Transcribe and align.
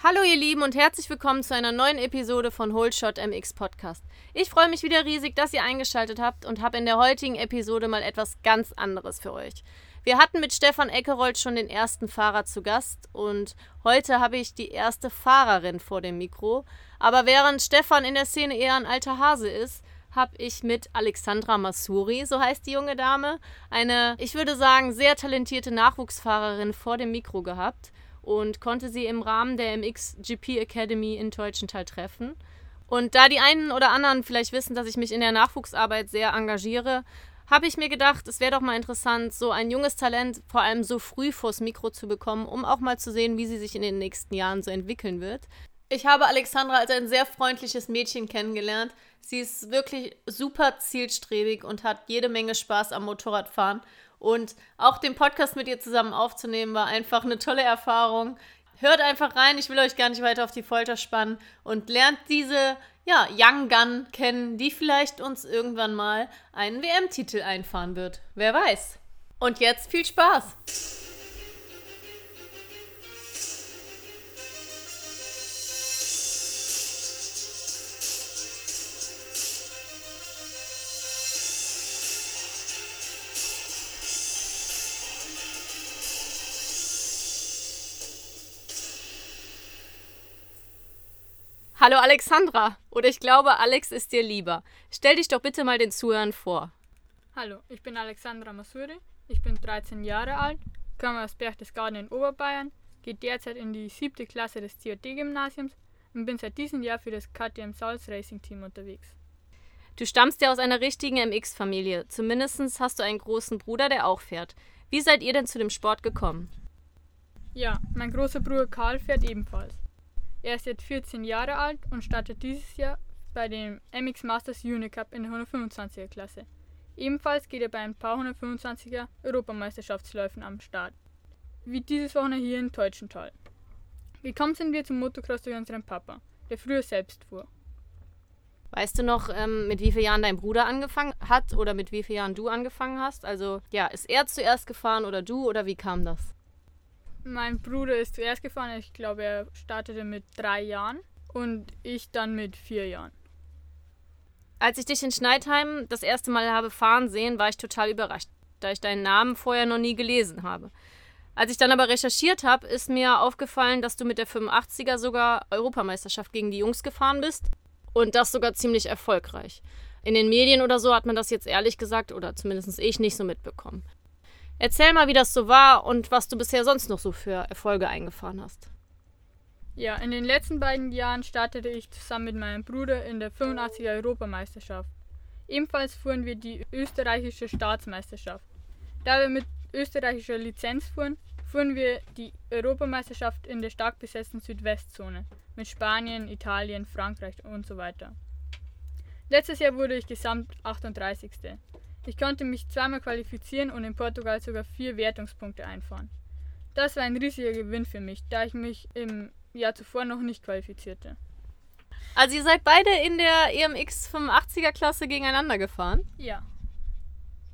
Hallo 0.00 0.22
ihr 0.22 0.36
Lieben 0.36 0.62
und 0.62 0.76
herzlich 0.76 1.10
willkommen 1.10 1.42
zu 1.42 1.56
einer 1.56 1.72
neuen 1.72 1.98
Episode 1.98 2.52
von 2.52 2.72
Holeshot 2.72 3.18
MX 3.18 3.54
Podcast. 3.54 4.04
Ich 4.32 4.48
freue 4.48 4.68
mich 4.68 4.84
wieder 4.84 5.04
riesig, 5.04 5.34
dass 5.34 5.52
ihr 5.52 5.64
eingeschaltet 5.64 6.20
habt 6.20 6.44
und 6.44 6.62
habe 6.62 6.78
in 6.78 6.86
der 6.86 6.98
heutigen 6.98 7.34
Episode 7.34 7.88
mal 7.88 8.04
etwas 8.04 8.40
ganz 8.44 8.72
anderes 8.74 9.18
für 9.18 9.32
euch. 9.32 9.64
Wir 10.04 10.18
hatten 10.18 10.38
mit 10.38 10.52
Stefan 10.52 10.88
Eckerold 10.88 11.36
schon 11.36 11.56
den 11.56 11.68
ersten 11.68 12.06
Fahrer 12.06 12.44
zu 12.44 12.62
Gast 12.62 13.08
und 13.12 13.56
heute 13.82 14.20
habe 14.20 14.36
ich 14.36 14.54
die 14.54 14.68
erste 14.68 15.10
Fahrerin 15.10 15.80
vor 15.80 16.00
dem 16.00 16.16
Mikro. 16.16 16.64
Aber 17.00 17.26
während 17.26 17.60
Stefan 17.60 18.04
in 18.04 18.14
der 18.14 18.26
Szene 18.26 18.56
eher 18.56 18.76
ein 18.76 18.86
alter 18.86 19.18
Hase 19.18 19.48
ist, 19.48 19.82
habe 20.12 20.36
ich 20.38 20.62
mit 20.62 20.88
Alexandra 20.92 21.58
Masuri, 21.58 22.24
so 22.24 22.38
heißt 22.38 22.64
die 22.68 22.72
junge 22.72 22.94
Dame, 22.94 23.40
eine, 23.68 24.14
ich 24.20 24.36
würde 24.36 24.54
sagen, 24.54 24.92
sehr 24.92 25.16
talentierte 25.16 25.72
Nachwuchsfahrerin 25.72 26.72
vor 26.72 26.98
dem 26.98 27.10
Mikro 27.10 27.42
gehabt 27.42 27.90
und 28.28 28.60
konnte 28.60 28.90
sie 28.90 29.06
im 29.06 29.22
Rahmen 29.22 29.56
der 29.56 29.74
MXGP 29.78 30.58
Academy 30.58 31.16
in 31.16 31.30
Teutschenthal 31.30 31.86
treffen. 31.86 32.36
Und 32.86 33.14
da 33.14 33.28
die 33.28 33.40
einen 33.40 33.72
oder 33.72 33.90
anderen 33.90 34.22
vielleicht 34.22 34.52
wissen, 34.52 34.74
dass 34.74 34.86
ich 34.86 34.98
mich 34.98 35.12
in 35.12 35.20
der 35.20 35.32
Nachwuchsarbeit 35.32 36.10
sehr 36.10 36.34
engagiere, 36.34 37.04
habe 37.46 37.66
ich 37.66 37.78
mir 37.78 37.88
gedacht, 37.88 38.28
es 38.28 38.40
wäre 38.40 38.50
doch 38.50 38.60
mal 38.60 38.76
interessant, 38.76 39.32
so 39.32 39.50
ein 39.50 39.70
junges 39.70 39.96
Talent 39.96 40.42
vor 40.46 40.60
allem 40.60 40.84
so 40.84 40.98
früh 40.98 41.32
vors 41.32 41.60
Mikro 41.60 41.88
zu 41.88 42.06
bekommen, 42.06 42.44
um 42.44 42.66
auch 42.66 42.80
mal 42.80 42.98
zu 42.98 43.10
sehen, 43.12 43.38
wie 43.38 43.46
sie 43.46 43.58
sich 43.58 43.74
in 43.74 43.80
den 43.80 43.98
nächsten 43.98 44.34
Jahren 44.34 44.62
so 44.62 44.70
entwickeln 44.70 45.22
wird. 45.22 45.48
Ich 45.88 46.04
habe 46.04 46.26
Alexandra 46.26 46.76
als 46.76 46.90
ein 46.90 47.08
sehr 47.08 47.24
freundliches 47.24 47.88
Mädchen 47.88 48.28
kennengelernt. 48.28 48.92
Sie 49.22 49.40
ist 49.40 49.70
wirklich 49.70 50.14
super 50.26 50.78
zielstrebig 50.78 51.64
und 51.64 51.82
hat 51.82 52.02
jede 52.08 52.28
Menge 52.28 52.54
Spaß 52.54 52.92
am 52.92 53.06
Motorradfahren. 53.06 53.80
Und 54.18 54.56
auch 54.76 54.98
den 54.98 55.14
Podcast 55.14 55.56
mit 55.56 55.68
ihr 55.68 55.80
zusammen 55.80 56.12
aufzunehmen, 56.12 56.74
war 56.74 56.86
einfach 56.86 57.24
eine 57.24 57.38
tolle 57.38 57.62
Erfahrung. 57.62 58.36
Hört 58.80 59.00
einfach 59.00 59.34
rein, 59.34 59.58
ich 59.58 59.68
will 59.70 59.78
euch 59.78 59.96
gar 59.96 60.08
nicht 60.08 60.22
weiter 60.22 60.44
auf 60.44 60.52
die 60.52 60.62
Folter 60.62 60.96
spannen 60.96 61.38
und 61.64 61.88
lernt 61.88 62.18
diese 62.28 62.76
ja, 63.04 63.26
Young 63.36 63.68
Gun 63.68 64.06
kennen, 64.12 64.58
die 64.58 64.70
vielleicht 64.70 65.20
uns 65.20 65.44
irgendwann 65.44 65.94
mal 65.94 66.28
einen 66.52 66.82
WM-Titel 66.82 67.42
einfahren 67.42 67.96
wird. 67.96 68.20
Wer 68.34 68.52
weiß. 68.54 68.98
Und 69.38 69.60
jetzt 69.60 69.90
viel 69.90 70.04
Spaß! 70.04 71.07
Hallo 91.90 92.00
Alexandra. 92.00 92.76
Oder 92.90 93.08
ich 93.08 93.18
glaube, 93.18 93.58
Alex 93.60 93.92
ist 93.92 94.12
dir 94.12 94.22
lieber. 94.22 94.62
Stell 94.90 95.16
dich 95.16 95.28
doch 95.28 95.40
bitte 95.40 95.64
mal 95.64 95.78
den 95.78 95.90
Zuhörern 95.90 96.34
vor. 96.34 96.70
Hallo, 97.34 97.60
ich 97.70 97.80
bin 97.80 97.96
Alexandra 97.96 98.52
Masuri. 98.52 98.98
Ich 99.26 99.40
bin 99.40 99.54
13 99.54 100.04
Jahre 100.04 100.36
alt, 100.36 100.58
komme 101.00 101.24
aus 101.24 101.34
Berchtesgaden 101.34 101.98
in 101.98 102.08
Oberbayern, 102.08 102.72
gehe 103.00 103.14
derzeit 103.14 103.56
in 103.56 103.72
die 103.72 103.88
siebte 103.88 104.26
Klasse 104.26 104.60
des 104.60 104.76
COD-Gymnasiums 104.82 105.78
und 106.12 106.26
bin 106.26 106.36
seit 106.36 106.58
diesem 106.58 106.82
Jahr 106.82 106.98
für 106.98 107.10
das 107.10 107.32
KTM 107.32 107.72
Souls 107.72 108.06
Racing 108.10 108.42
Team 108.42 108.64
unterwegs. 108.64 109.08
Du 109.96 110.04
stammst 110.04 110.42
ja 110.42 110.52
aus 110.52 110.58
einer 110.58 110.82
richtigen 110.82 111.16
MX-Familie. 111.16 112.06
Zumindest 112.08 112.80
hast 112.80 112.98
du 112.98 113.02
einen 113.02 113.16
großen 113.16 113.56
Bruder, 113.56 113.88
der 113.88 114.06
auch 114.06 114.20
fährt. 114.20 114.54
Wie 114.90 115.00
seid 115.00 115.22
ihr 115.22 115.32
denn 115.32 115.46
zu 115.46 115.56
dem 115.56 115.70
Sport 115.70 116.02
gekommen? 116.02 116.50
Ja, 117.54 117.80
mein 117.94 118.12
großer 118.12 118.40
Bruder 118.40 118.66
Karl 118.66 118.98
fährt 118.98 119.24
ebenfalls. 119.24 119.87
Er 120.42 120.54
ist 120.54 120.66
jetzt 120.66 120.84
14 120.84 121.24
Jahre 121.24 121.56
alt 121.56 121.80
und 121.90 122.04
startet 122.04 122.42
dieses 122.42 122.76
Jahr 122.76 122.98
bei 123.34 123.48
dem 123.48 123.80
MX 123.92 124.22
Masters 124.22 124.64
Unicup 124.64 125.12
in 125.12 125.24
der 125.24 125.32
125er 125.32 126.08
Klasse. 126.08 126.46
Ebenfalls 126.96 127.48
geht 127.48 127.62
er 127.62 127.68
bei 127.68 127.78
ein 127.78 127.94
paar 127.94 128.18
125er 128.18 129.06
Europameisterschaftsläufen 129.22 130.42
am 130.42 130.60
Start. 130.60 130.94
Wie 131.64 131.80
dieses 131.80 132.14
Wochenende 132.14 132.46
hier 132.46 132.58
in 132.58 132.72
Teutschenthal. 132.72 133.32
Gekommen 134.22 134.54
sind 134.54 134.72
wir 134.72 134.84
zum 134.84 134.98
Motocross 134.98 135.42
durch 135.42 135.56
unseren 135.56 135.82
Papa, 135.82 136.20
der 136.50 136.58
früher 136.58 136.82
selbst 136.82 137.24
fuhr. 137.24 137.46
Weißt 138.70 138.98
du 138.98 139.02
noch, 139.02 139.30
ähm, 139.32 139.68
mit 139.68 139.80
wie 139.80 139.92
vielen 139.92 140.04
Jahren 140.04 140.22
dein 140.22 140.36
Bruder 140.36 140.66
angefangen 140.66 141.14
hat 141.20 141.54
oder 141.54 141.74
mit 141.74 141.90
wie 141.92 142.02
vielen 142.02 142.16
Jahren 142.16 142.34
du 142.34 142.48
angefangen 142.48 143.00
hast? 143.00 143.24
Also, 143.24 143.60
ja, 143.70 143.86
ist 143.86 144.08
er 144.10 144.26
zuerst 144.26 144.66
gefahren 144.66 145.04
oder 145.04 145.22
du 145.22 145.48
oder 145.48 145.66
wie 145.66 145.76
kam 145.76 146.04
das? 146.04 146.34
Mein 147.30 147.60
Bruder 147.60 147.98
ist 147.98 148.14
zuerst 148.14 148.42
gefahren. 148.42 148.78
Ich 148.78 148.94
glaube, 148.94 149.22
er 149.22 149.46
startete 149.52 150.02
mit 150.02 150.24
drei 150.36 150.62
Jahren 150.62 150.98
und 151.34 151.66
ich 151.82 152.10
dann 152.10 152.34
mit 152.34 152.56
vier 152.56 152.88
Jahren. 152.88 153.12
Als 154.58 154.78
ich 154.78 154.86
dich 154.86 155.02
in 155.02 155.12
Schneidheim 155.12 155.86
das 155.90 156.02
erste 156.02 156.30
Mal 156.30 156.50
habe 156.50 156.70
fahren 156.70 157.10
sehen, 157.10 157.38
war 157.38 157.50
ich 157.50 157.58
total 157.58 157.90
überrascht, 157.90 158.30
da 158.60 158.72
ich 158.72 158.80
deinen 158.80 159.02
Namen 159.02 159.36
vorher 159.36 159.66
noch 159.66 159.76
nie 159.76 159.94
gelesen 159.94 160.42
habe. 160.42 160.70
Als 161.34 161.50
ich 161.50 161.58
dann 161.58 161.70
aber 161.70 161.90
recherchiert 161.90 162.44
habe, 162.44 162.66
ist 162.66 162.88
mir 162.88 163.20
aufgefallen, 163.20 163.82
dass 163.82 163.96
du 163.96 164.06
mit 164.06 164.16
der 164.16 164.26
85er 164.26 164.96
sogar 164.96 165.46
Europameisterschaft 165.50 166.32
gegen 166.32 166.50
die 166.50 166.58
Jungs 166.58 166.82
gefahren 166.82 167.20
bist 167.20 167.44
und 167.92 168.14
das 168.14 168.32
sogar 168.32 168.54
ziemlich 168.54 168.86
erfolgreich. 168.86 169.62
In 170.02 170.14
den 170.14 170.30
Medien 170.30 170.62
oder 170.62 170.78
so 170.78 170.94
hat 170.94 171.04
man 171.04 171.14
das 171.14 171.28
jetzt 171.28 171.46
ehrlich 171.46 171.76
gesagt, 171.76 172.10
oder 172.10 172.34
zumindest 172.34 172.78
ich, 172.78 172.98
nicht 172.98 173.16
so 173.16 173.24
mitbekommen. 173.24 173.84
Erzähl 174.58 174.92
mal, 174.92 175.06
wie 175.06 175.12
das 175.12 175.32
so 175.32 175.46
war 175.46 175.84
und 175.84 176.10
was 176.10 176.28
du 176.28 176.36
bisher 176.36 176.64
sonst 176.64 176.88
noch 176.88 176.98
so 176.98 177.12
für 177.12 177.46
Erfolge 177.48 177.88
eingefahren 177.88 178.40
hast. 178.40 178.68
Ja, 179.76 179.94
in 179.96 180.10
den 180.10 180.24
letzten 180.24 180.58
beiden 180.58 180.90
Jahren 180.90 181.22
startete 181.22 181.68
ich 181.68 181.88
zusammen 181.90 182.24
mit 182.24 182.34
meinem 182.34 182.64
Bruder 182.64 183.04
in 183.04 183.20
der 183.20 183.30
85er 183.30 183.94
Europameisterschaft. 183.94 184.90
Ebenfalls 185.46 185.94
fuhren 185.94 186.24
wir 186.24 186.34
die 186.34 186.66
österreichische 186.72 187.48
Staatsmeisterschaft. 187.48 188.44
Da 189.04 189.20
wir 189.20 189.28
mit 189.28 189.46
österreichischer 189.72 190.36
Lizenz 190.36 190.88
fuhren, 190.88 191.16
fuhren 191.50 191.76
wir 191.76 192.00
die 192.16 192.32
Europameisterschaft 192.50 193.46
in 193.46 193.62
der 193.62 193.70
stark 193.70 194.00
besetzten 194.00 194.40
Südwestzone 194.40 195.24
mit 195.54 195.68
Spanien, 195.68 196.28
Italien, 196.28 196.84
Frankreich 196.84 197.44
und 197.44 197.64
so 197.64 197.76
weiter. 197.76 198.16
Letztes 199.30 199.60
Jahr 199.60 199.74
wurde 199.74 199.94
ich 199.94 200.06
gesamt 200.06 200.56
38. 200.64 201.30
Ich 202.06 202.16
konnte 202.16 202.44
mich 202.44 202.68
zweimal 202.68 203.00
qualifizieren 203.00 203.70
und 203.70 203.84
in 203.84 203.94
Portugal 203.94 204.40
sogar 204.40 204.64
vier 204.64 204.96
Wertungspunkte 204.96 205.66
einfahren. 205.66 206.10
Das 206.74 206.96
war 206.96 207.02
ein 207.02 207.16
riesiger 207.16 207.52
Gewinn 207.52 207.84
für 207.84 208.00
mich, 208.00 208.22
da 208.28 208.44
ich 208.44 208.54
mich 208.54 208.88
im 208.94 209.30
Jahr 209.52 209.74
zuvor 209.74 210.04
noch 210.04 210.20
nicht 210.20 210.44
qualifizierte. 210.44 211.16
Also 212.14 212.36
ihr 212.36 212.42
seid 212.42 212.64
beide 212.64 212.90
in 213.04 213.18
der 213.18 213.52
EMX 213.52 214.12
85er 214.14 214.72
Klasse 214.72 215.08
gegeneinander 215.08 215.58
gefahren? 215.58 216.04
Ja. 216.16 216.42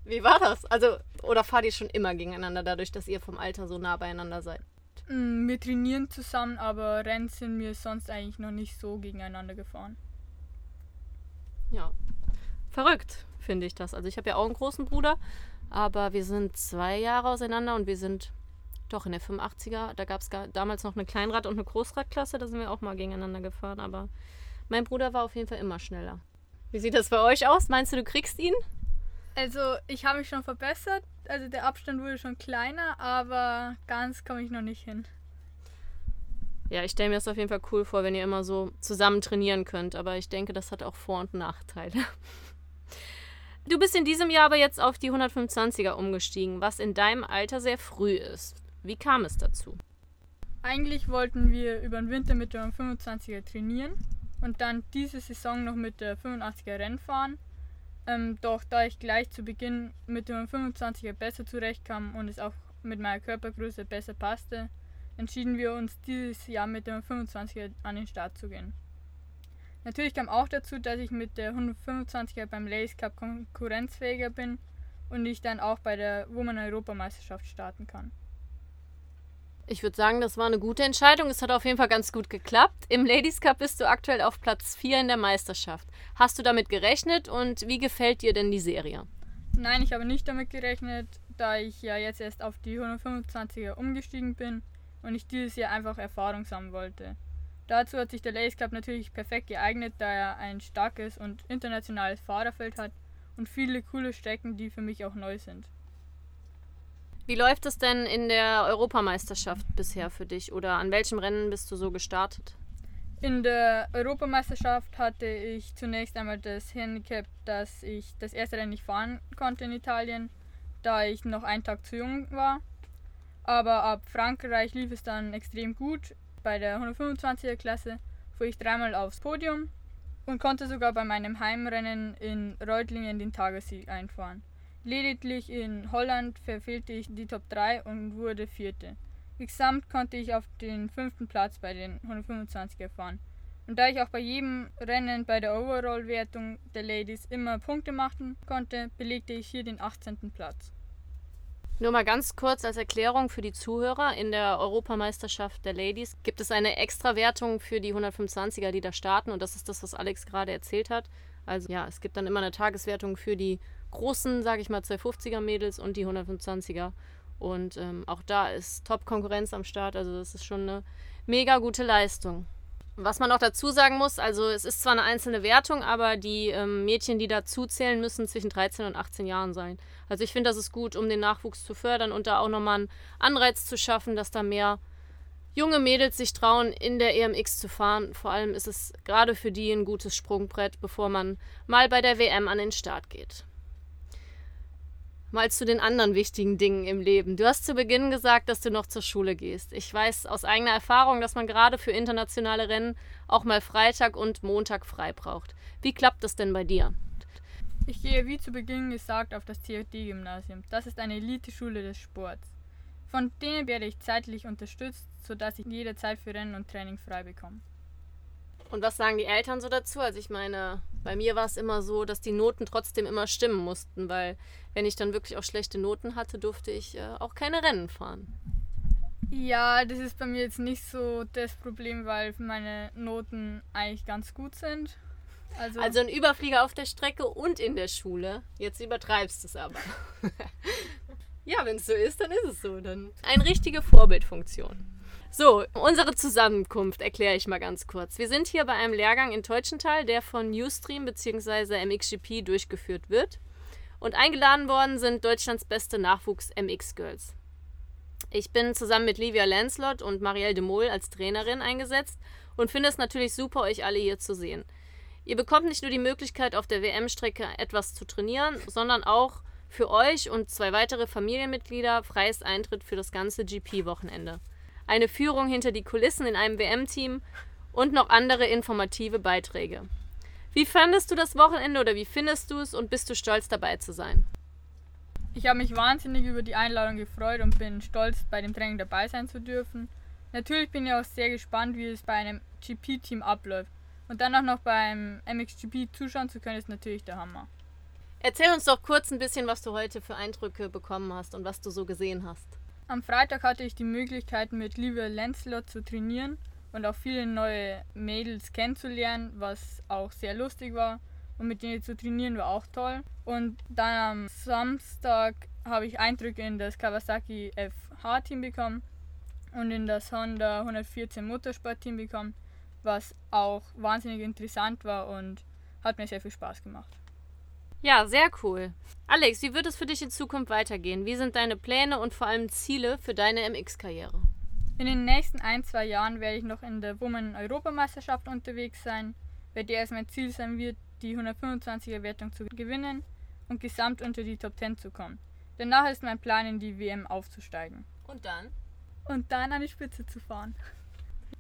Wie 0.05 0.23
war 0.23 0.39
das? 0.39 0.65
Also, 0.67 0.99
oder 1.23 1.45
fahrt 1.45 1.65
ihr 1.65 1.73
schon 1.73 1.89
immer 1.89 2.15
gegeneinander, 2.15 2.63
dadurch, 2.63 2.93
dass 2.93 3.09
ihr 3.09 3.21
vom 3.21 3.39
Alter 3.39 3.67
so 3.67 3.79
nah 3.79 3.97
beieinander 3.97 4.43
seid? 4.43 4.61
Mm, 5.09 5.49
wir 5.49 5.59
trainieren 5.59 6.11
zusammen, 6.11 6.59
aber 6.59 7.05
Rennen 7.05 7.29
sind 7.29 7.59
wir 7.59 7.75
sonst 7.75 8.11
eigentlich 8.11 8.39
noch 8.39 8.51
nicht 8.51 8.79
so 8.79 8.99
gegeneinander 8.99 9.55
gefahren. 9.55 9.97
Ja. 11.71 11.93
Verrückt 12.71 13.25
finde 13.45 13.67
ich 13.67 13.75
das. 13.75 13.95
Also 13.95 14.09
ich 14.09 14.17
habe 14.17 14.31
ja 14.31 14.37
auch 14.37 14.47
einen 14.47 14.55
großen 14.55 14.85
Bruder, 14.85 15.17
aber 15.71 16.13
wir 16.13 16.25
sind 16.25 16.57
zwei 16.57 16.99
Jahre 16.99 17.29
auseinander 17.29 17.75
und 17.77 17.87
wir 17.87 17.97
sind 17.97 18.33
doch 18.89 19.07
in 19.07 19.13
der 19.13 19.21
85er. 19.21 19.95
Da 19.95 20.05
gab 20.05 20.21
es 20.21 20.29
damals 20.53 20.85
noch 20.85 20.97
eine 20.97 21.05
Kleinrad- 21.05 21.47
und 21.47 21.55
eine 21.55 21.65
Großradklasse, 21.65 22.39
da 22.39 22.47
sind 22.47 22.59
wir 22.59 22.71
auch 22.71 22.81
mal 22.81 22.97
gegeneinander 22.97 23.41
gefahren, 23.41 23.81
aber 23.81 24.09
mein 24.69 24.85
Bruder 24.85 25.13
war 25.13 25.25
auf 25.25 25.35
jeden 25.37 25.49
Fall 25.49 25.59
immer 25.59 25.79
schneller. 25.79 26.21
Wie 26.71 26.79
sieht 26.79 26.95
das 26.95 27.09
bei 27.09 27.21
euch 27.21 27.47
aus? 27.47 27.69
Meinst 27.69 27.93
du, 27.93 27.97
du 27.97 28.05
kriegst 28.05 28.39
ihn? 28.39 28.55
Also 29.37 29.61
ich 29.87 30.05
habe 30.05 30.19
mich 30.19 30.29
schon 30.29 30.43
verbessert. 30.43 31.03
Also 31.29 31.49
der 31.49 31.67
Abstand 31.67 32.01
wurde 32.01 32.19
schon 32.19 32.39
kleiner, 32.39 32.99
aber 33.01 33.77
ganz 33.87 34.25
komme 34.25 34.43
ich 34.43 34.51
noch 34.51 34.63
nicht 34.63 34.85
hin. 34.85 35.07
Ja, 36.71 36.83
ich 36.83 36.93
stelle 36.93 37.11
mir 37.11 37.17
das 37.17 37.29
auf 37.29 37.37
jeden 37.37 37.49
Fall 37.49 37.61
cool 37.73 37.85
vor, 37.85 38.03
wenn 38.03 38.15
ihr 38.15 38.25
immer 38.25 38.43
so 38.43 38.73
zusammen 38.81 39.21
trainieren 39.21 39.65
könnt. 39.65 39.97
Aber 39.97 40.17
ich 40.17 40.29
denke, 40.29 40.53
das 40.53 40.73
hat 40.73 40.83
auch 40.83 40.95
Vor- 40.95 41.21
und 41.21 41.35
Nachteile. 41.35 41.95
Du 43.67 43.79
bist 43.79 43.97
in 43.97 44.05
diesem 44.05 44.29
Jahr 44.29 44.47
aber 44.47 44.57
jetzt 44.57 44.79
auf 44.79 44.99
die 44.99 45.11
125er 45.11 45.93
umgestiegen, 45.93 46.61
was 46.61 46.79
in 46.79 46.93
deinem 46.93 47.25
Alter 47.25 47.63
sehr 47.63 47.79
früh 47.79 48.13
ist. 48.13 48.63
Wie 48.83 48.97
kam 48.97 49.25
es 49.25 49.39
dazu? 49.39 49.79
Eigentlich 50.63 51.09
wollten 51.09 51.51
wir 51.51 51.81
über 51.81 52.01
den 52.01 52.11
Winter 52.11 52.35
mit 52.35 52.53
der 52.53 52.71
125er 52.71 53.43
trainieren 53.43 53.95
und 54.43 54.61
dann 54.61 54.85
diese 54.93 55.21
Saison 55.21 55.65
noch 55.65 55.75
mit 55.77 56.03
der 56.03 56.19
85er 56.19 56.79
Rennen 56.79 56.99
fahren. 56.99 57.39
Ähm, 58.07 58.37
doch 58.43 58.65
da 58.65 58.85
ich 58.85 58.99
gleich 58.99 59.31
zu 59.31 59.43
Beginn 59.43 59.95
mit 60.07 60.29
der 60.29 60.47
125er 60.47 61.15
besser 61.15 61.47
zurechtkam 61.47 62.15
und 62.17 62.29
es 62.29 62.39
auch 62.39 62.53
mit 62.83 63.01
meiner 63.01 63.21
Körpergröße 63.21 63.87
besser 63.87 64.13
passte, 64.13 64.69
entschieden 65.17 65.57
wir 65.57 65.73
uns 65.73 65.99
dieses 66.03 66.47
Jahr 66.49 66.67
mit 66.67 66.87
der 66.87 67.03
125er 67.03 67.71
an 67.83 67.97
den 67.97 68.07
Start 68.07 68.37
zu 68.37 68.51
gehen. 68.51 68.75
Natürlich 69.85 70.15
kam 70.15 70.29
auch 70.29 70.49
dazu, 70.49 70.79
dass 70.79 70.99
ich 70.99 71.11
mit 71.11 71.37
der 71.37 71.53
125er 71.53 72.47
beim 72.47 72.67
Lace 72.67 72.97
Cup 72.97 73.17
konkurrenzfähiger 73.17 74.31
bin 74.31 74.59
und 75.11 75.27
ich 75.27 75.43
dann 75.43 75.61
auch 75.61 75.79
bei 75.79 75.97
der 75.97 76.27
Woman 76.31 76.59
Europameisterschaft 76.59 77.47
starten 77.47 77.87
kann. 77.87 78.11
Ich 79.67 79.83
würde 79.83 79.97
sagen, 79.97 80.21
das 80.21 80.37
war 80.37 80.47
eine 80.47 80.59
gute 80.59 80.83
Entscheidung. 80.83 81.29
Es 81.29 81.41
hat 81.41 81.51
auf 81.51 81.65
jeden 81.65 81.79
Fall 81.79 81.89
ganz 81.89 82.13
gut 82.13 82.29
geklappt. 82.29 82.85
Im 82.91 83.07
Ladies 83.07 83.41
Cup 83.41 83.59
bist 83.59 83.81
du 83.81 83.89
aktuell 83.89 84.21
auf 84.21 84.41
Platz 84.41 84.77
4 84.77 85.01
in 85.01 85.09
der 85.09 85.17
Meisterschaft. 85.17 85.89
Hast 86.17 86.39
du 86.39 86.43
damit 86.43 86.69
gerechnet 86.69 87.29
und 87.29 87.67
wie 87.67 87.79
gefällt 87.79 88.21
dir 88.23 88.35
denn 88.35 88.51
die 88.51 88.61
Serie? 88.61 89.07
Nein, 89.57 89.83
ich 89.83 89.93
habe 89.93 90.05
nicht 90.05 90.29
damit 90.29 90.51
gerechnet, 90.51 91.09
da 91.37 91.57
ich 91.57 91.81
ja 91.81 91.97
jetzt 91.97 92.21
erst 92.21 92.43
auf 92.43 92.59
die 92.59 92.79
125er 92.79 93.73
umgestiegen 93.73 94.35
bin 94.35 94.63
und 95.03 95.15
ich 95.15 95.27
dieses 95.27 95.57
Jahr 95.57 95.73
einfach 95.73 95.97
Erfahrung 95.97 96.45
sammeln 96.45 96.73
wollte. 96.73 97.17
Dazu 97.67 97.97
hat 97.99 98.11
sich 98.11 98.21
der 98.21 98.33
Ladies 98.33 98.57
Cup 98.57 98.73
natürlich 98.73 99.13
perfekt 99.13 99.47
geeignet, 99.47 99.95
da 99.99 100.07
er 100.07 100.37
ein 100.37 100.61
starkes 100.61 101.17
und 101.17 101.43
internationales 101.49 102.21
Fahrerfeld 102.21 102.77
hat 102.79 102.93
und 103.37 103.49
viele 103.49 103.83
coole 103.83 104.13
Strecken, 104.13 104.57
die 104.57 104.71
für 104.71 104.83
mich 104.83 105.05
auch 105.05 105.15
neu 105.15 105.39
sind. 105.39 105.67
Wie 107.27 107.37
läuft 107.37 107.65
es 107.65 107.79
denn 107.79 108.05
in 108.05 108.29
der 108.29 108.65
Europameisterschaft 108.67 109.67
bisher 109.75 110.11
für 110.11 110.27
dich 110.27 110.53
oder 110.53 110.75
an 110.75 110.91
welchem 110.91 111.19
Rennen 111.19 111.49
bist 111.49 111.71
du 111.71 111.77
so 111.77 111.91
gestartet? 111.91 112.55
In 113.23 113.43
der 113.43 113.89
Europameisterschaft 113.95 114.99
hatte 114.99 115.27
ich 115.27 115.75
zunächst 115.75 116.15
einmal 116.19 116.39
das 116.39 116.75
Handicap, 116.75 117.25
dass 117.47 117.83
ich 117.83 118.13
das 118.19 118.35
erste 118.35 118.59
Rennen 118.59 118.71
nicht 118.71 118.83
fahren 118.83 119.21
konnte 119.37 119.65
in 119.65 119.73
Italien, 119.73 120.29
da 120.83 121.05
ich 121.05 121.25
noch 121.25 121.43
einen 121.43 121.65
Tag 121.65 121.87
zu 121.87 121.97
jung 121.97 122.31
war. 122.31 122.61
Aber 123.43 123.85
ab 123.85 124.03
Frankreich 124.05 124.75
lief 124.75 124.93
es 124.93 125.03
dann 125.03 125.33
extrem 125.33 125.75
gut. 125.75 126.15
Bei 126.45 126.59
der 126.59 126.79
125er 126.79 127.57
Klasse 127.57 127.99
fuhr 128.37 128.47
ich 128.47 128.59
dreimal 128.59 128.95
aufs 128.95 129.19
Podium 129.19 129.71
und 130.27 130.39
konnte 130.39 130.69
sogar 130.69 130.93
bei 130.93 131.03
meinem 131.03 131.41
Heimrennen 131.41 132.15
in 132.19 132.59
Reutlingen 132.61 133.19
den 133.19 133.33
Tagessieg 133.33 133.89
einfahren. 133.89 134.43
Lediglich 134.85 135.49
in 135.49 135.91
Holland 135.91 136.39
verfehlte 136.39 136.93
ich 136.93 137.07
die 137.09 137.27
Top 137.27 137.49
3 137.49 137.85
und 137.85 138.17
wurde 138.17 138.47
Vierte. 138.47 138.99
Gesamt 139.39 139.89
konnte 139.89 140.19
ich 140.19 140.35
auf 140.35 140.45
den 140.61 140.91
fünften 140.91 141.29
Platz 141.29 141.59
bei 141.59 141.73
den 141.73 141.99
125er 142.01 142.91
fahren. 142.91 143.21
Und 143.67 143.79
da 143.79 143.89
ich 143.89 143.99
auch 144.03 144.11
bei 144.11 144.19
jedem 144.19 144.69
Rennen 144.79 145.25
bei 145.25 145.41
der 145.41 145.59
Overall-Wertung 145.59 146.59
der 146.75 146.83
Ladies 146.83 147.25
immer 147.31 147.59
Punkte 147.59 147.93
machen 147.93 148.37
konnte, 148.45 148.91
belegte 148.99 149.33
ich 149.33 149.47
hier 149.47 149.65
den 149.65 149.81
18. 149.81 150.31
Platz. 150.35 150.74
Nur 151.81 151.91
mal 151.91 152.05
ganz 152.05 152.37
kurz 152.37 152.65
als 152.65 152.77
Erklärung 152.77 153.29
für 153.29 153.41
die 153.41 153.53
Zuhörer. 153.53 154.15
In 154.15 154.31
der 154.31 154.61
Europameisterschaft 154.61 155.65
der 155.65 155.75
Ladies 155.75 156.17
gibt 156.23 156.41
es 156.41 156.53
eine 156.53 156.77
Extrawertung 156.77 157.59
für 157.59 157.81
die 157.81 157.93
125er, 157.93 158.71
die 158.71 158.81
da 158.81 158.93
starten. 158.93 159.33
Und 159.33 159.43
das 159.43 159.57
ist 159.57 159.69
das, 159.69 159.83
was 159.83 159.93
Alex 159.93 160.25
gerade 160.25 160.53
erzählt 160.53 160.89
hat. 160.89 161.11
Also 161.47 161.73
ja, 161.73 161.87
es 161.89 162.01
gibt 162.01 162.17
dann 162.17 162.29
immer 162.29 162.39
eine 162.39 162.53
Tageswertung 162.53 163.17
für 163.17 163.37
die 163.37 163.59
großen, 163.91 164.45
sage 164.45 164.63
ich 164.63 164.71
mal, 164.71 164.83
250er 164.83 165.41
Mädels 165.41 165.81
und 165.81 165.97
die 165.97 166.07
125er. 166.07 166.93
Und 167.41 167.77
ähm, 167.77 168.05
auch 168.07 168.23
da 168.23 168.49
ist 168.51 168.87
Top-Konkurrenz 168.87 169.53
am 169.53 169.65
Start. 169.65 169.97
Also 169.97 170.17
das 170.17 170.37
ist 170.37 170.45
schon 170.45 170.63
eine 170.63 170.85
mega 171.27 171.59
gute 171.59 171.83
Leistung. 171.83 172.47
Was 172.97 173.19
man 173.19 173.33
auch 173.33 173.39
dazu 173.39 173.71
sagen 173.71 173.99
muss, 173.99 174.21
also 174.21 174.49
es 174.49 174.65
ist 174.65 174.83
zwar 174.83 174.93
eine 174.93 175.03
einzelne 175.03 175.43
Wertung, 175.43 175.83
aber 175.83 176.17
die 176.17 176.49
ähm, 176.51 176.85
Mädchen, 176.85 177.19
die 177.19 177.27
dazu 177.27 177.67
zählen, 177.67 178.01
müssen 178.01 178.29
zwischen 178.29 178.51
13 178.51 178.87
und 178.87 178.95
18 178.95 179.27
Jahren 179.27 179.53
sein. 179.53 179.79
Also 180.09 180.23
ich 180.23 180.33
finde, 180.33 180.51
das 180.51 180.57
ist 180.57 180.71
gut, 180.71 180.95
um 180.95 181.09
den 181.09 181.19
Nachwuchs 181.19 181.65
zu 181.65 181.75
fördern 181.75 182.13
und 182.13 182.29
da 182.29 182.39
auch 182.39 182.49
nochmal 182.49 182.81
einen 182.81 182.91
Anreiz 183.19 183.67
zu 183.67 183.77
schaffen, 183.77 184.15
dass 184.15 184.31
da 184.31 184.45
mehr 184.45 184.79
junge 185.55 185.81
Mädels 185.81 186.17
sich 186.17 186.33
trauen, 186.33 186.73
in 186.73 187.01
der 187.01 187.17
EMX 187.17 187.59
zu 187.59 187.69
fahren. 187.69 188.15
Vor 188.15 188.31
allem 188.31 188.55
ist 188.55 188.69
es 188.69 188.93
gerade 189.05 189.35
für 189.35 189.51
die 189.51 189.73
ein 189.73 189.85
gutes 189.85 190.15
Sprungbrett, 190.15 190.81
bevor 190.81 191.09
man 191.09 191.37
mal 191.67 191.89
bei 191.89 192.01
der 192.01 192.19
WM 192.19 192.47
an 192.47 192.59
den 192.59 192.73
Start 192.73 193.11
geht 193.11 193.45
mal 195.35 195.51
zu 195.51 195.67
den 195.67 195.81
anderen 195.81 196.15
wichtigen 196.15 196.57
Dingen 196.57 196.87
im 196.87 197.01
Leben. 197.01 197.37
Du 197.37 197.45
hast 197.47 197.67
zu 197.67 197.75
Beginn 197.75 198.11
gesagt, 198.11 198.49
dass 198.49 198.61
du 198.61 198.71
noch 198.71 198.87
zur 198.87 199.03
Schule 199.03 199.37
gehst. 199.37 199.73
Ich 199.73 199.93
weiß 199.93 200.25
aus 200.25 200.45
eigener 200.45 200.71
Erfahrung, 200.71 201.21
dass 201.21 201.35
man 201.35 201.47
gerade 201.47 201.77
für 201.77 201.91
internationale 201.91 202.71
Rennen 202.71 202.97
auch 203.29 203.45
mal 203.45 203.61
Freitag 203.61 204.17
und 204.17 204.43
Montag 204.43 204.87
frei 204.87 205.13
braucht. 205.13 205.55
Wie 205.83 205.93
klappt 205.93 206.25
das 206.25 206.37
denn 206.37 206.53
bei 206.55 206.65
dir? 206.65 206.95
Ich 207.87 208.01
gehe 208.01 208.27
wie 208.27 208.39
zu 208.39 208.51
Beginn 208.51 208.91
gesagt 208.91 209.35
auf 209.35 209.45
das 209.45 209.61
CFD-Gymnasium. 209.63 210.63
Das 210.71 210.87
ist 210.87 210.99
eine 210.99 211.17
Elite-Schule 211.17 211.83
des 211.83 211.99
Sports. 211.99 212.49
Von 213.11 213.31
denen 213.43 213.67
werde 213.67 213.85
ich 213.85 213.99
zeitlich 213.99 214.47
unterstützt, 214.47 215.05
sodass 215.27 215.59
ich 215.59 215.67
jederzeit 215.67 216.19
für 216.19 216.33
Rennen 216.33 216.55
und 216.55 216.69
Training 216.71 216.97
frei 216.97 217.25
bekomme. 217.25 217.61
Und 218.71 218.83
was 218.83 218.97
sagen 218.97 219.19
die 219.19 219.25
Eltern 219.25 219.61
so 219.61 219.69
dazu? 219.69 220.01
Also 220.01 220.19
ich 220.19 220.31
meine, 220.31 220.81
bei 221.05 221.15
mir 221.15 221.37
war 221.37 221.45
es 221.45 221.57
immer 221.57 221.83
so, 221.83 222.05
dass 222.05 222.21
die 222.21 222.33
Noten 222.33 222.67
trotzdem 222.67 223.07
immer 223.07 223.27
stimmen 223.27 223.57
mussten, 223.57 224.09
weil 224.09 224.37
wenn 224.73 224.87
ich 224.87 224.97
dann 224.97 225.13
wirklich 225.13 225.37
auch 225.37 225.45
schlechte 225.45 225.79
Noten 225.79 226.17
hatte, 226.17 226.39
durfte 226.39 226.71
ich 226.71 226.97
äh, 226.97 227.15
auch 227.21 227.35
keine 227.35 227.63
Rennen 227.63 227.89
fahren. 227.89 228.27
Ja, 229.31 229.85
das 229.85 229.99
ist 229.99 230.19
bei 230.19 230.27
mir 230.27 230.43
jetzt 230.43 230.59
nicht 230.59 230.85
so 230.85 231.25
das 231.33 231.55
Problem, 231.57 232.05
weil 232.05 232.35
meine 232.39 232.91
Noten 232.95 233.63
eigentlich 233.73 234.07
ganz 234.07 234.35
gut 234.35 234.55
sind. 234.55 234.97
Also, 235.59 235.81
also 235.81 236.01
ein 236.01 236.09
Überflieger 236.09 236.65
auf 236.65 236.75
der 236.75 236.87
Strecke 236.87 237.27
und 237.27 237.61
in 237.61 237.77
der 237.77 237.89
Schule. 237.89 238.43
Jetzt 238.59 238.81
übertreibst 238.81 239.45
du 239.45 239.49
es 239.49 239.57
aber. 239.57 239.79
ja, 241.45 241.65
wenn 241.65 241.77
es 241.77 241.87
so 241.87 241.93
ist, 241.93 242.21
dann 242.21 242.31
ist 242.31 242.45
es 242.45 242.63
so. 242.63 242.81
Dann 242.81 243.11
eine 243.23 243.45
richtige 243.45 243.83
Vorbildfunktion. 243.83 244.95
So, 245.31 245.65
unsere 245.75 246.15
Zusammenkunft 246.15 247.01
erkläre 247.01 247.35
ich 247.35 247.49
mal 247.49 247.59
ganz 247.59 247.87
kurz. 247.87 248.19
Wir 248.19 248.29
sind 248.29 248.47
hier 248.47 248.65
bei 248.65 248.75
einem 248.75 248.95
Lehrgang 248.95 249.33
in 249.33 249.43
Teutschenthal, 249.43 250.05
der 250.05 250.23
von 250.23 250.51
Newstream 250.51 251.05
bzw. 251.05 251.85
MXGP 251.85 252.45
durchgeführt 252.45 253.11
wird. 253.11 253.41
Und 253.99 254.15
eingeladen 254.15 254.69
worden 254.69 254.99
sind 254.99 255.25
Deutschlands 255.25 255.65
beste 255.65 255.99
Nachwuchs-MX-Girls. 255.99 257.35
Ich 258.31 258.53
bin 258.53 258.75
zusammen 258.75 259.05
mit 259.05 259.19
Livia 259.19 259.45
Lancelot 259.45 260.03
und 260.03 260.21
Marielle 260.21 260.55
de 260.55 260.63
Mol 260.63 260.89
als 260.89 261.11
Trainerin 261.11 261.63
eingesetzt 261.63 262.19
und 262.57 262.71
finde 262.71 262.89
es 262.89 262.99
natürlich 262.99 263.35
super, 263.35 263.63
euch 263.63 263.85
alle 263.85 263.99
hier 263.99 264.19
zu 264.19 264.35
sehen. 264.35 264.65
Ihr 265.25 265.37
bekommt 265.37 265.67
nicht 265.67 265.83
nur 265.83 265.91
die 265.91 265.99
Möglichkeit, 265.99 266.55
auf 266.55 266.67
der 266.67 266.83
WM-Strecke 266.83 267.47
etwas 267.59 267.95
zu 267.95 268.05
trainieren, 268.05 268.61
sondern 268.69 269.05
auch 269.05 269.43
für 269.75 269.91
euch 269.91 270.31
und 270.31 270.49
zwei 270.49 270.73
weitere 270.73 271.07
Familienmitglieder 271.07 272.03
freies 272.03 272.43
Eintritt 272.43 272.85
für 272.85 272.97
das 272.97 273.13
ganze 273.13 273.45
GP-Wochenende 273.45 274.41
eine 274.87 275.09
Führung 275.09 275.49
hinter 275.49 275.73
die 275.73 275.83
Kulissen 275.83 276.27
in 276.27 276.37
einem 276.37 276.59
WM-Team 276.59 277.23
und 277.73 277.93
noch 277.93 278.11
andere 278.11 278.47
informative 278.47 279.19
Beiträge. 279.19 279.83
Wie 280.53 280.67
fandest 280.67 281.11
du 281.11 281.15
das 281.15 281.37
Wochenende 281.37 281.81
oder 281.81 281.95
wie 281.95 282.05
findest 282.05 282.51
du 282.51 282.59
es 282.59 282.75
und 282.75 282.91
bist 282.91 283.11
du 283.11 283.15
stolz 283.15 283.49
dabei 283.49 283.77
zu 283.79 283.93
sein? 283.93 284.25
Ich 285.35 285.47
habe 285.47 285.59
mich 285.59 285.75
wahnsinnig 285.75 286.25
über 286.25 286.43
die 286.43 286.55
Einladung 286.55 286.97
gefreut 286.97 287.41
und 287.41 287.59
bin 287.59 287.81
stolz, 287.81 288.25
bei 288.31 288.41
dem 288.41 288.55
Training 288.55 288.79
dabei 288.79 289.09
sein 289.09 289.29
zu 289.29 289.41
dürfen. 289.41 289.89
Natürlich 290.33 290.71
bin 290.71 290.87
ich 290.87 290.93
auch 290.93 291.05
sehr 291.05 291.29
gespannt, 291.29 291.77
wie 291.77 291.87
es 291.87 292.03
bei 292.03 292.13
einem 292.13 292.41
GP-Team 292.61 293.23
abläuft. 293.23 293.71
Und 294.07 294.21
dann 294.21 294.35
auch 294.35 294.43
noch 294.43 294.59
beim 294.61 295.21
MXGP 295.27 295.89
zuschauen 295.93 296.29
zu 296.29 296.39
können, 296.39 296.59
ist 296.59 296.69
natürlich 296.69 297.03
der 297.03 297.17
Hammer. 297.17 297.49
Erzähl 298.27 298.51
uns 298.55 298.65
doch 298.65 298.81
kurz 298.81 299.13
ein 299.13 299.19
bisschen, 299.19 299.47
was 299.47 299.61
du 299.61 299.73
heute 299.73 300.01
für 300.01 300.17
Eindrücke 300.17 300.71
bekommen 300.71 301.13
hast 301.13 301.35
und 301.35 301.45
was 301.45 301.61
du 301.61 301.69
so 301.69 301.85
gesehen 301.85 302.27
hast. 302.27 302.49
Am 302.89 303.03
Freitag 303.03 303.43
hatte 303.43 303.65
ich 303.65 303.75
die 303.75 303.85
Möglichkeit, 303.85 304.51
mit 304.51 304.79
Livia 304.79 305.09
Lancelot 305.09 305.69
zu 305.69 305.85
trainieren 305.85 306.39
und 306.73 306.87
auch 306.87 306.95
viele 306.95 307.27
neue 307.27 307.85
Mädels 307.93 308.55
kennenzulernen, 308.55 309.35
was 309.37 309.83
auch 309.89 310.11
sehr 310.11 310.33
lustig 310.33 310.73
war. 310.73 311.01
Und 311.37 311.49
mit 311.49 311.63
denen 311.63 311.83
zu 311.83 311.95
trainieren 311.95 312.39
war 312.39 312.47
auch 312.47 312.67
toll. 312.73 313.03
Und 313.27 313.59
dann 313.69 314.23
am 314.23 314.29
Samstag 314.29 315.35
habe 315.67 315.85
ich 315.85 316.01
Eindrücke 316.01 316.41
in 316.41 316.59
das 316.59 316.79
Kawasaki 316.79 317.53
FH-Team 317.57 318.41
bekommen 318.41 318.83
und 319.53 319.71
in 319.71 319.87
das 319.87 320.11
Honda 320.13 320.61
114 320.61 321.27
Motorsport-Team 321.27 321.99
bekommen, 321.99 322.33
was 322.85 323.15
auch 323.31 323.65
wahnsinnig 323.77 324.23
interessant 324.23 324.83
war 324.87 325.09
und 325.09 325.43
hat 325.83 325.99
mir 325.99 326.07
sehr 326.07 326.23
viel 326.23 326.31
Spaß 326.31 326.63
gemacht. 326.63 326.97
Ja, 327.85 328.07
sehr 328.07 328.31
cool. 328.43 328.73
Alex, 329.07 329.43
wie 329.43 329.53
wird 329.53 329.67
es 329.67 329.77
für 329.77 329.85
dich 329.85 330.01
in 330.01 330.09
Zukunft 330.09 330.49
weitergehen? 330.49 331.05
Wie 331.05 331.17
sind 331.17 331.37
deine 331.37 331.55
Pläne 331.55 332.01
und 332.01 332.15
vor 332.15 332.27
allem 332.27 332.49
Ziele 332.49 332.97
für 332.97 333.13
deine 333.13 333.43
MX-Karriere? 333.51 334.23
In 334.79 334.87
den 334.87 335.05
nächsten 335.05 335.43
ein, 335.43 335.65
zwei 335.65 335.85
Jahren 335.85 336.19
werde 336.19 336.39
ich 336.39 336.45
noch 336.45 336.63
in 336.63 336.81
der 336.81 336.99
Women-Europameisterschaft 336.99 338.27
unterwegs 338.27 338.83
sein, 338.83 339.15
bei 339.53 339.65
der 339.65 339.83
es 339.83 339.91
mein 339.91 340.09
Ziel 340.09 340.31
sein 340.31 340.57
wird, 340.57 340.79
die 341.03 341.15
125er 341.15 342.03
Wertung 342.03 342.33
zu 342.33 342.47
gewinnen 342.47 343.05
und 343.51 343.61
gesamt 343.61 344.01
unter 344.01 344.23
die 344.23 344.39
Top 344.39 344.57
10 344.59 344.79
zu 344.79 344.91
kommen. 344.91 345.19
Danach 345.59 345.91
ist 345.91 346.03
mein 346.03 346.19
Plan, 346.19 346.47
in 346.47 346.59
die 346.59 346.79
WM 346.79 347.07
aufzusteigen. 347.07 347.85
Und 348.07 348.25
dann? 348.25 348.51
Und 349.05 349.31
dann 349.31 349.53
an 349.53 349.61
die 349.61 349.69
Spitze 349.69 350.07
zu 350.07 350.21
fahren. 350.21 350.55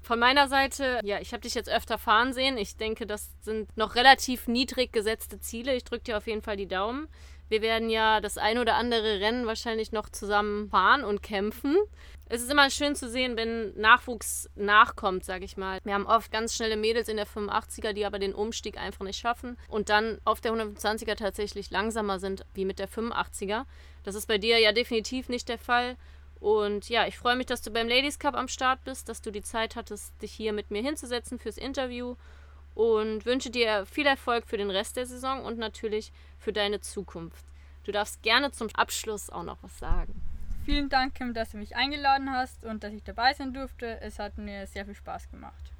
Von 0.04 0.18
meiner 0.18 0.48
Seite, 0.48 1.00
ja, 1.02 1.18
ich 1.18 1.32
habe 1.32 1.40
dich 1.40 1.54
jetzt 1.54 1.70
öfter 1.70 1.96
fahren 1.96 2.34
sehen. 2.34 2.58
Ich 2.58 2.76
denke, 2.76 3.06
das 3.06 3.30
sind 3.40 3.74
noch 3.74 3.94
relativ 3.94 4.48
niedrig 4.48 4.92
gesetzte 4.92 5.40
Ziele. 5.40 5.74
Ich 5.74 5.84
drücke 5.84 6.04
dir 6.04 6.18
auf 6.18 6.26
jeden 6.26 6.42
Fall 6.42 6.58
die 6.58 6.68
Daumen. 6.68 7.08
Wir 7.48 7.62
werden 7.62 7.88
ja 7.88 8.20
das 8.20 8.36
ein 8.36 8.58
oder 8.58 8.74
andere 8.74 9.20
Rennen 9.20 9.46
wahrscheinlich 9.46 9.92
noch 9.92 10.10
zusammen 10.10 10.68
fahren 10.68 11.04
und 11.04 11.22
kämpfen. 11.22 11.76
Es 12.26 12.42
ist 12.42 12.50
immer 12.50 12.68
schön 12.68 12.94
zu 12.94 13.08
sehen, 13.08 13.36
wenn 13.36 13.74
Nachwuchs 13.80 14.50
nachkommt, 14.56 15.24
sage 15.24 15.46
ich 15.46 15.56
mal. 15.56 15.78
Wir 15.84 15.94
haben 15.94 16.06
oft 16.06 16.30
ganz 16.30 16.54
schnelle 16.54 16.76
Mädels 16.76 17.08
in 17.08 17.16
der 17.16 17.26
85er, 17.26 17.94
die 17.94 18.04
aber 18.04 18.18
den 18.18 18.34
Umstieg 18.34 18.76
einfach 18.76 19.04
nicht 19.04 19.18
schaffen 19.18 19.56
und 19.68 19.88
dann 19.88 20.18
auf 20.24 20.42
der 20.42 20.52
120er 20.52 21.16
tatsächlich 21.16 21.70
langsamer 21.70 22.18
sind 22.18 22.44
wie 22.52 22.66
mit 22.66 22.78
der 22.78 22.90
85er. 22.90 23.64
Das 24.02 24.14
ist 24.14 24.26
bei 24.26 24.36
dir 24.36 24.58
ja 24.58 24.72
definitiv 24.72 25.28
nicht 25.30 25.48
der 25.48 25.58
Fall. 25.58 25.96
Und 26.44 26.90
ja, 26.90 27.06
ich 27.06 27.16
freue 27.16 27.36
mich, 27.36 27.46
dass 27.46 27.62
du 27.62 27.70
beim 27.70 27.88
Ladies 27.88 28.18
Cup 28.18 28.34
am 28.34 28.48
Start 28.48 28.84
bist, 28.84 29.08
dass 29.08 29.22
du 29.22 29.30
die 29.30 29.40
Zeit 29.40 29.76
hattest, 29.76 30.20
dich 30.20 30.30
hier 30.30 30.52
mit 30.52 30.70
mir 30.70 30.82
hinzusetzen 30.82 31.38
fürs 31.38 31.56
Interview 31.56 32.16
und 32.74 33.24
wünsche 33.24 33.48
dir 33.48 33.86
viel 33.86 34.04
Erfolg 34.04 34.46
für 34.46 34.58
den 34.58 34.70
Rest 34.70 34.98
der 34.98 35.06
Saison 35.06 35.42
und 35.42 35.56
natürlich 35.56 36.12
für 36.38 36.52
deine 36.52 36.82
Zukunft. 36.82 37.46
Du 37.84 37.92
darfst 37.92 38.22
gerne 38.22 38.52
zum 38.52 38.68
Abschluss 38.74 39.30
auch 39.30 39.42
noch 39.42 39.56
was 39.62 39.78
sagen. 39.78 40.20
Vielen 40.66 40.90
Dank, 40.90 41.14
Kim, 41.14 41.32
dass 41.32 41.52
du 41.52 41.56
mich 41.56 41.76
eingeladen 41.76 42.30
hast 42.30 42.62
und 42.66 42.84
dass 42.84 42.92
ich 42.92 43.02
dabei 43.02 43.32
sein 43.32 43.54
durfte. 43.54 43.98
Es 44.02 44.18
hat 44.18 44.36
mir 44.36 44.66
sehr 44.66 44.84
viel 44.84 44.94
Spaß 44.94 45.30
gemacht. 45.30 45.73